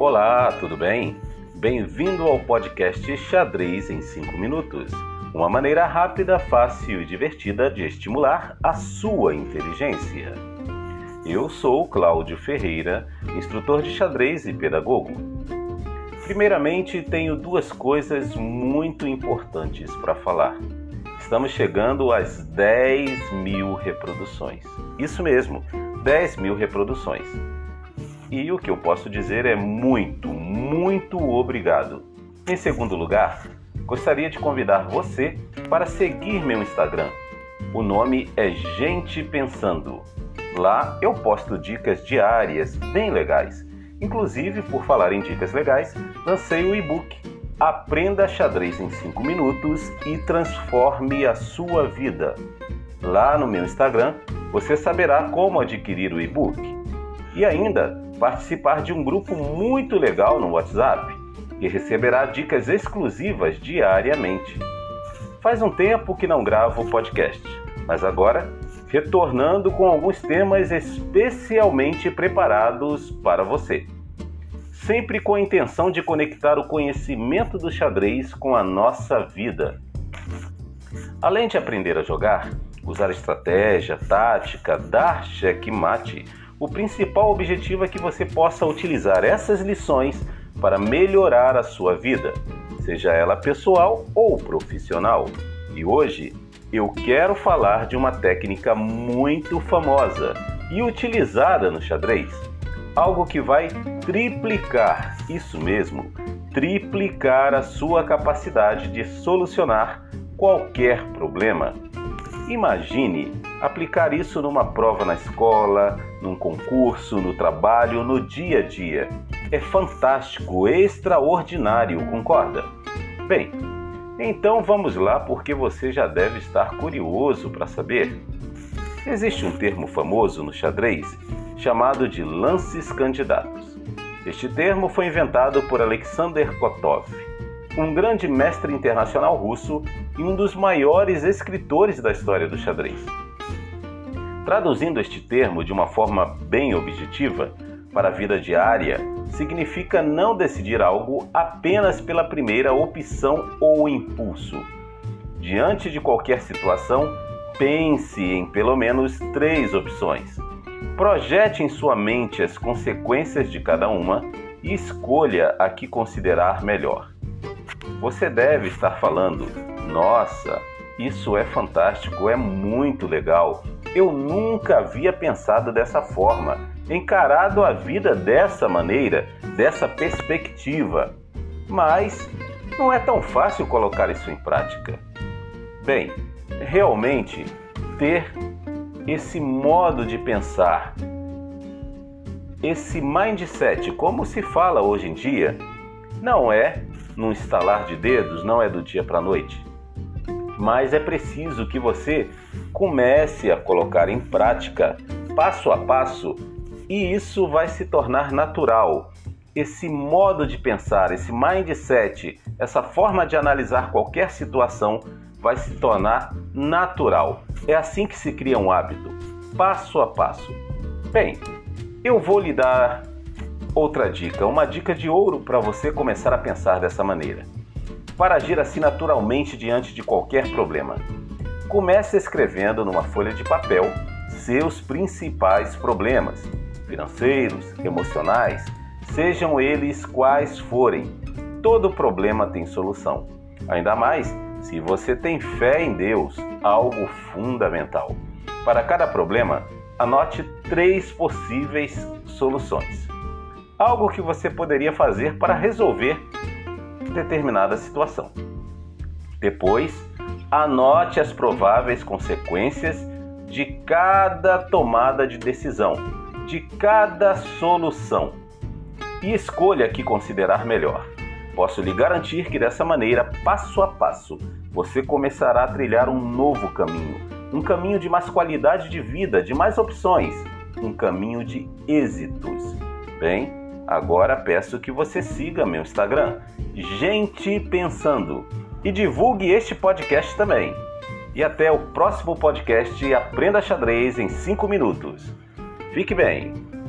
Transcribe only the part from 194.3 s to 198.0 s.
fala hoje em dia, não é num estalar de